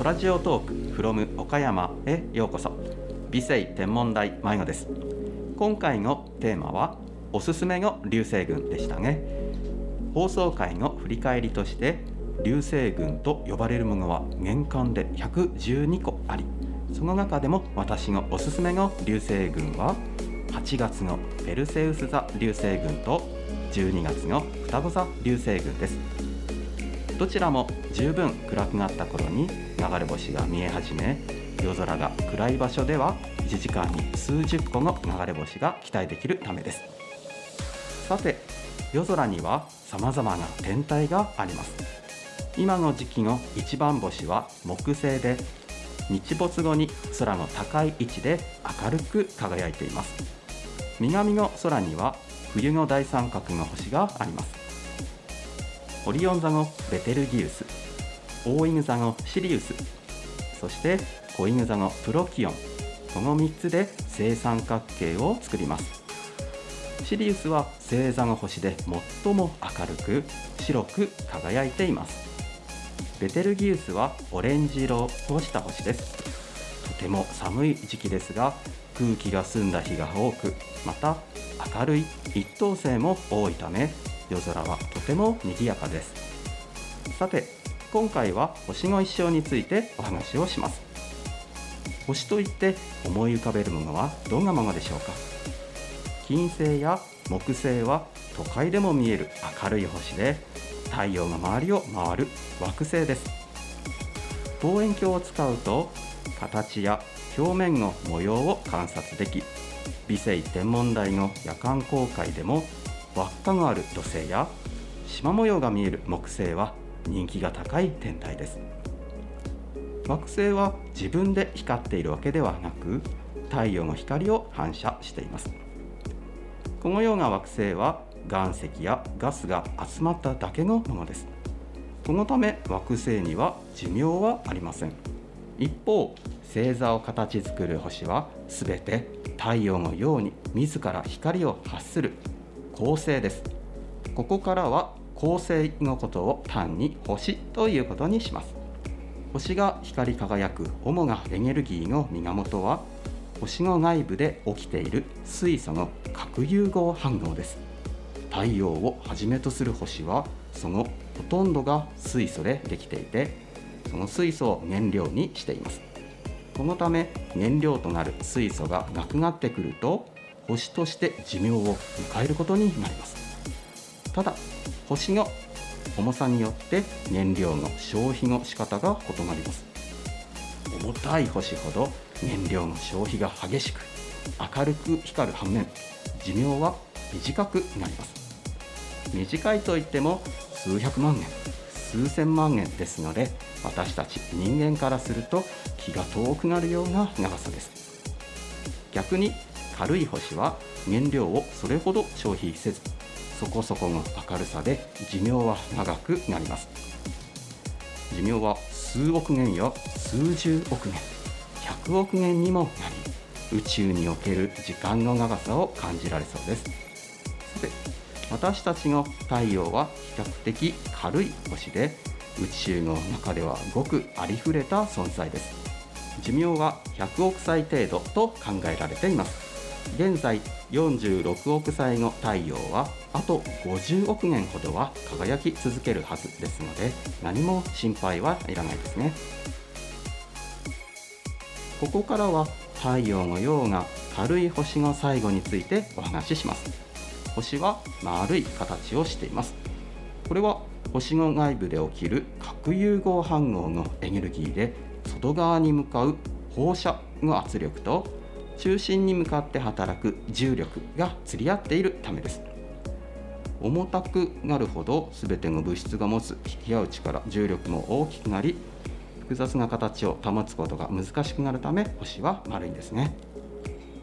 [0.00, 2.72] 空ジオトーク from 岡山へようこそ。
[3.30, 4.88] 美星天文台迷子です。
[5.58, 6.96] 今回のテーマは
[7.34, 9.22] おすすめの流星群でしたね。
[10.14, 11.98] 放送回の振り返りとして
[12.42, 16.46] 流星群と呼ばれるものは年間で112個あり
[16.94, 19.94] その中でも私のおすすめの流星群は
[20.52, 23.28] 8月のペルセウス座流星群と
[23.72, 26.29] 12月の双子座流星群です。
[27.20, 29.54] どちらも十分暗くなった頃に流
[29.98, 31.18] れ星が見え始め
[31.62, 36.80] 夜空が暗い場所では1時間に数十個の流れ星が期待できるためです。
[38.08, 38.36] さて
[38.94, 41.74] 夜空には様々な天体があります。
[42.56, 45.36] 今の時期の一番星は木星で
[46.08, 48.40] 日没後に空の高い位置で
[48.82, 50.24] 明るく輝いています。
[50.98, 52.16] 南の空には
[52.54, 54.59] 冬の大三角の星があります。
[56.06, 57.64] オリオン座のベテルギウス
[58.46, 59.74] 大犬座のシリウス
[60.58, 60.98] そして
[61.36, 62.54] 子犬座のプロキオン
[63.12, 66.04] この3つで正三角形を作ります。
[67.04, 68.76] シリウスは星座の星で
[69.24, 70.24] 最も明るく
[70.60, 72.28] 白く輝いています。
[73.20, 75.08] ベテルギウスはオレンジ色を
[75.40, 76.16] した星です。
[76.88, 78.54] とても寒い時期ですが
[78.94, 80.54] 空気が澄んだ日が多く
[80.86, 81.16] また
[81.76, 82.04] 明るい
[82.34, 83.92] 一等星も多いため
[84.30, 86.14] 夜空はとても賑やかです。
[87.18, 87.44] さて
[87.92, 90.80] 今回は星の一生についてお話をします。
[92.06, 95.12] 星といって思い浮かべるものはどんなものでしょうか。
[96.26, 99.28] 金星や木星は都会でも見える
[99.62, 100.36] 明るい星で
[100.90, 102.28] 太陽が周りを回る
[102.60, 103.28] 惑星です。
[104.62, 105.90] 望遠鏡を使うと
[106.38, 107.02] 形や
[107.36, 109.42] 表面の模様を観察でき
[110.06, 112.64] 美星天文台の夜間公開でも
[113.20, 114.48] 輪っかがある土星や
[115.06, 116.72] 縞模様が見える木星は
[117.06, 118.58] 人気が高い天体です。
[120.08, 123.02] 惑星は自分で光っているわけではなく
[123.50, 125.52] 太陽の光を反射しています。
[126.82, 131.26] このような惑星は岩石やガスが集まっただけのものです。
[132.06, 134.92] このため惑星には寿命はありません。
[135.58, 136.14] 一方
[136.54, 142.14] 星座を形作る星は全て太陽のように自ら光を発する。
[142.80, 143.42] 恒星です。
[144.14, 148.54] ここからは恒星のことを単に星ということにします。
[149.34, 152.80] 星が光り輝く主なエネルギーの源は
[153.38, 157.58] 星の内部で起きている水素の核融合反応です。
[158.30, 160.24] 太陽をはじめとする星は
[160.54, 163.36] そのほとんどが水素でできていて
[163.90, 165.82] その水素を燃料にしています。
[166.56, 170.08] このため燃料となる水素がなくなってくると
[170.50, 173.16] 星として寿命を迎えることになります。
[174.12, 174.34] ただ
[174.88, 175.28] 星の
[175.96, 179.64] 重さによって燃料の消費の仕方が異なります。
[180.82, 183.80] 重たい星ほど燃料の消費が激しく
[184.56, 185.66] 明るく光る反面
[186.24, 186.74] 寿命は
[187.12, 188.20] 短くなります。
[189.14, 190.20] 短いといっても
[190.54, 191.26] 数百万年
[191.70, 193.30] 数千万年ですので
[193.64, 195.44] 私たち人間からすると
[195.76, 197.70] 気が遠くなるような長さです。
[198.92, 199.32] 逆に
[199.80, 202.82] 軽い星は燃料をそれほど消費せず
[203.38, 204.78] そこそこの明るさで
[205.10, 206.68] 寿命は長くなります。
[208.14, 211.00] 寿命は数億年や数十億年
[211.86, 212.68] 100億年にもな
[213.50, 216.64] り宇宙における時間の長さを感じられそうです。
[216.64, 217.68] さて
[218.30, 221.96] 私たちの太陽は比較的軽い星で
[222.38, 225.54] 宇宙の中ではごくありふれた存在です。
[226.20, 229.49] 寿命は100億歳程度と考えられています。
[229.96, 236.90] 現在46億歳の太陽はあと50億年ほどは輝き続けるはずですので
[237.22, 239.12] 何も心配はいらないですね。
[241.80, 246.70] ここからは太陽のような軽い星の最後についてお話しします。
[247.34, 249.54] 星は丸い形をしています。
[250.28, 250.60] これは
[250.92, 254.74] 星の内部で起きる核融合反応のエネルギーで
[255.06, 256.16] 外側に向かう
[256.54, 258.06] 放射の圧力と
[258.60, 262.42] 中心に向かって働く重力が釣り合っているためです。
[263.62, 268.56] 重たくなるほど全ての物質が持つ引き合う力重力も大きくなり
[269.20, 273.16] 複雑な形を保つことが難しくなるため星は丸いんですね。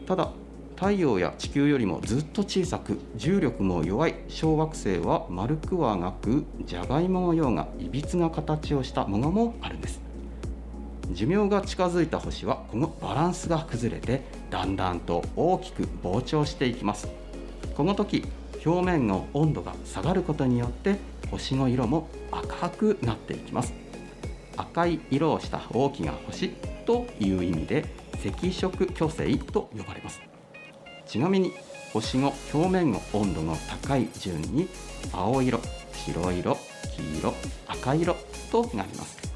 [0.06, 0.32] ただ
[0.74, 10.07] 太陽や地球よりもずっと小さく重力も弱い小惑星は丸くはなくじゃがいものようないびつな形をしたものもあるんです。
[11.10, 17.08] 寿命が近づいた星はこのバランスが崩れてだんだんと大きく膨張していきます。
[17.74, 18.24] この時
[18.64, 20.96] 表面の温度が下がることによって
[21.30, 23.72] 星の色も赤くなっていきます。
[24.56, 26.50] 赤い色をした大きな星
[26.84, 27.84] という意味で
[28.26, 30.20] 赤色巨星と呼ばれます。
[31.06, 31.52] ちなみに
[31.92, 34.68] 星の表面の温度の高い順に
[35.12, 35.60] 青色
[35.92, 36.58] 白色
[36.96, 37.34] 黄色
[37.66, 38.16] 赤色
[38.50, 39.27] となります。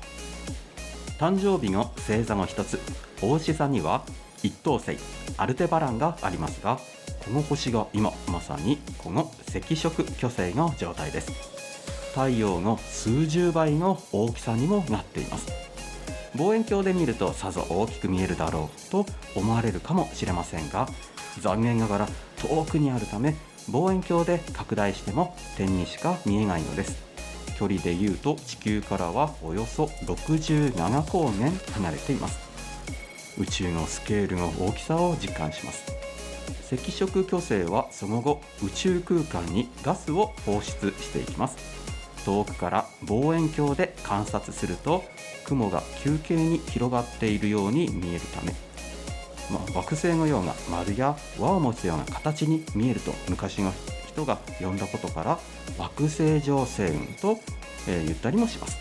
[1.22, 2.80] 誕生日の星座の一つ
[3.22, 4.02] 大志座には
[4.42, 4.98] 一等星
[5.36, 6.80] アルテバランがありますが
[7.24, 11.30] この星が今まさにこの赤色巨星の状態です。
[12.10, 15.46] 太陽の数十倍の大きさにもなっています。
[16.34, 20.88] 望遠鏡で見るとさぞ大きく見えるだろうと思われるかもしれませんが
[21.38, 22.08] 残念ながら
[22.38, 23.36] 遠くにあるため
[23.70, 27.11] 望遠鏡で拡大しても点にしか見えないのです。
[27.62, 32.40] 距離でいうと地球からはおよそ67光年離れています。
[33.38, 35.92] 宇宙のスケールの大きさを実感します。
[36.72, 41.56] 赤色巨星はその後宇宙空間にガスを放出していきます。
[42.24, 45.04] 遠くから望遠鏡で観察すると
[45.44, 48.52] 雲が球形に広がっているように見えるため、
[49.52, 53.72] まあ、惑星のような丸や輪を持つような形に見えると昔の
[54.12, 55.38] 人が呼んだことから
[55.78, 57.06] 惑星状星雲
[57.36, 57.40] と、
[57.88, 58.78] え、言ったりもします。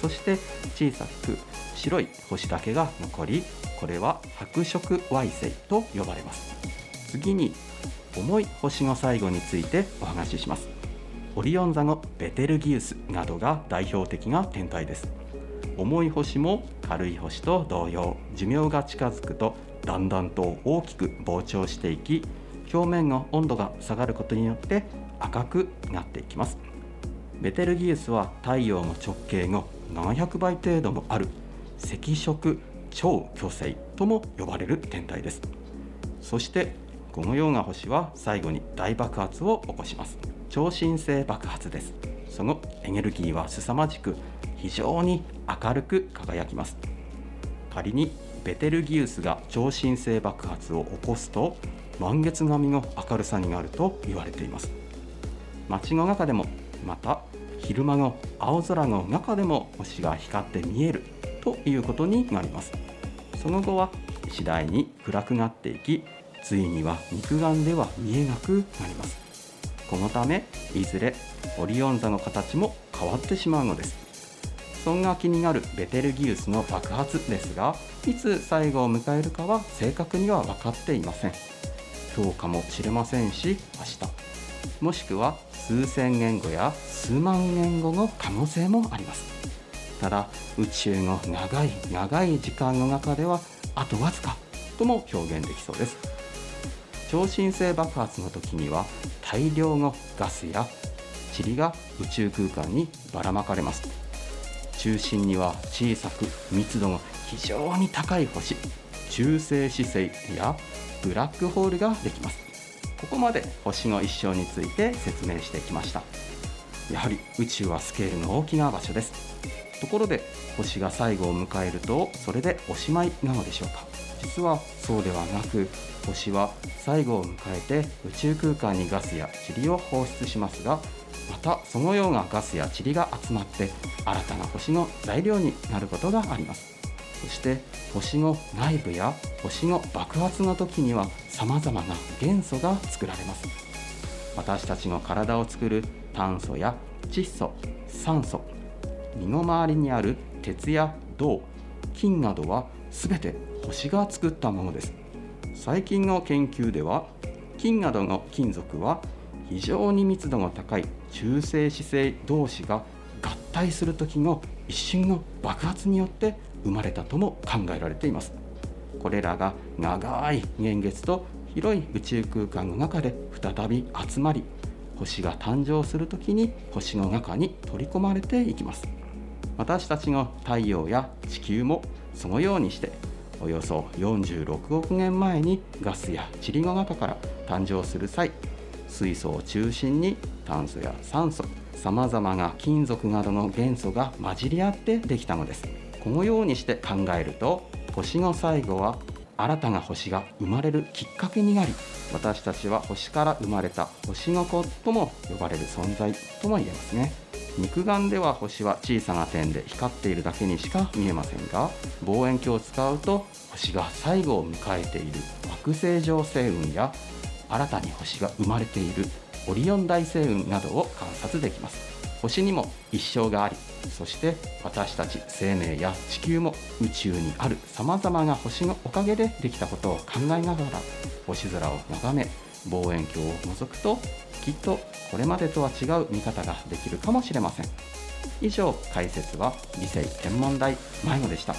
[0.00, 0.36] そして
[0.76, 1.36] 小さく
[1.74, 3.42] 白い星だけが残り
[3.80, 6.54] これは白色矮星と呼ばれます。
[7.10, 7.52] 次に
[8.16, 10.68] 重い星の最後についてお話しします。
[11.36, 15.08] オリオン座のベテルギウスなどが代表的な天体です。
[15.76, 19.54] 重い星も軽い星と同様寿命が近づくと
[19.84, 22.22] だんだんと大きく膨張していき
[22.72, 24.84] 表面の温度が下がることによって
[25.20, 26.58] 赤くなっていきます。
[27.40, 31.28] ベテルギウスは太陽の直径の700倍程度もある。
[31.82, 32.58] 赤色
[32.90, 35.40] 超巨星とも呼ばれる天体です。
[36.20, 36.74] そして
[37.12, 40.18] このような星は最後に大爆発を起こします。
[40.50, 41.94] 超新星爆発です。
[42.28, 44.16] そのエネルギーは凄まじく
[44.56, 45.22] 非常に
[45.62, 46.76] 明るく輝きます。
[47.72, 48.10] 仮に
[48.44, 51.56] ベテルギウスが超新星爆発を起こすと
[51.98, 54.70] 満月並みの明るさになると言われています。
[55.68, 56.46] 街の中でも
[56.86, 57.20] また
[57.58, 61.02] 昼間の青空の中でも星が光って見える
[61.42, 62.72] ということになります。
[63.42, 63.90] その後は
[64.30, 66.04] 次第に暗くなっていき
[66.42, 69.18] ついには肉眼では見えなくなります。
[69.90, 71.14] このためいずれ
[71.58, 73.96] オリオン座の形も変わってしまうのです。
[74.84, 77.74] そんな気になるベテルギウスの爆発ですが
[78.06, 81.32] いつ最後を迎えるかは正確には分かっていません。
[82.18, 89.28] 今日かもしれませんし明日もしくは数千年後や数万年後の可能性もあります。
[90.00, 90.28] ただ
[90.58, 93.38] 宇宙の長い長い時間の中では
[93.76, 94.36] あとわずか
[94.78, 95.96] とも表現できそうです。
[97.08, 98.84] 超新星爆発の時には
[99.22, 100.66] 大量のガスや
[101.38, 103.88] 塵が宇宙空間にばらまかれます。
[104.76, 108.56] 中心には小さく密度の非常に高い星
[109.10, 110.56] 中性子星や
[111.02, 112.38] ブラックホールができます。
[113.00, 116.02] ここまで星の一生について説明してきました。
[116.92, 119.12] やはり宇宙はスケールの大きな場所です。
[119.80, 120.22] ところで
[120.56, 123.86] 星が最後を迎えるとそれでおしまいなのでしょうか。
[124.20, 125.68] 実はそうではなく
[126.06, 130.80] 星は最後を迎えて宇宙空間にガスや塵を放出しますが
[131.30, 133.70] またそのようなガスや塵が集まって
[134.04, 136.77] 新たな星の材料になることがあります。
[137.20, 137.60] そして
[137.92, 143.48] 星の内部や星の爆発の時には様々な元素が作られます。
[144.36, 145.82] 私たちの体を作る
[146.14, 146.74] 炭素や
[147.08, 147.52] 窒素
[147.88, 148.42] 酸素
[149.16, 151.42] 身の回りにある鉄や銅
[151.94, 153.34] 金などは全て
[153.64, 154.92] 星が作ったものです。
[155.54, 157.06] 最近の研究では
[157.56, 159.02] 金などの金属は
[159.48, 162.84] 非常に密度が高い中性子星同士が
[163.22, 168.32] 合体する時の一瞬の爆発によって生まれたとも考えられています。
[168.98, 174.44] これらが長い年月と広い宇宙空間の中で再び集まり
[174.96, 178.88] 星が誕生する時に星の中に取り込まれていきます。
[179.56, 181.82] 私たちの太陽や地球も
[182.14, 182.92] そのようにして
[183.40, 188.30] およそ46億年前にガスや塵の中から誕生する際
[188.88, 195.87] 水素を中心に炭素や酸素さまざまな金属などの元素が混じり合ってできたのです。
[196.08, 198.96] このようにして考えると星の最後は
[199.36, 201.74] 新たな星が生まれるきっかけになり
[202.14, 207.12] 私たちは星から生まれた星の子とも呼ばれる存在とも言えますね。
[207.58, 211.68] 肉眼では星は小さな点で光っているだけにしか見えませんが
[212.04, 216.90] 望遠鏡を使うと星が最後を迎えている惑星状星雲や
[217.50, 219.04] 新たに星が生まれている
[219.46, 221.97] オリオン大星雲などを観察できます。
[222.20, 223.56] 星にも一生があり
[223.90, 230.80] そして私たち生命や地球も宇宙にあるさまざまな星のおかげでできたことを考えながら
[231.26, 232.26] 星空を眺め
[232.68, 233.98] 望遠鏡を覗くと
[234.44, 234.78] きっと
[235.10, 237.66] これまでとは違う見方ができるかもしれません。
[238.40, 241.54] 以上解説は理性天文台迷子でした。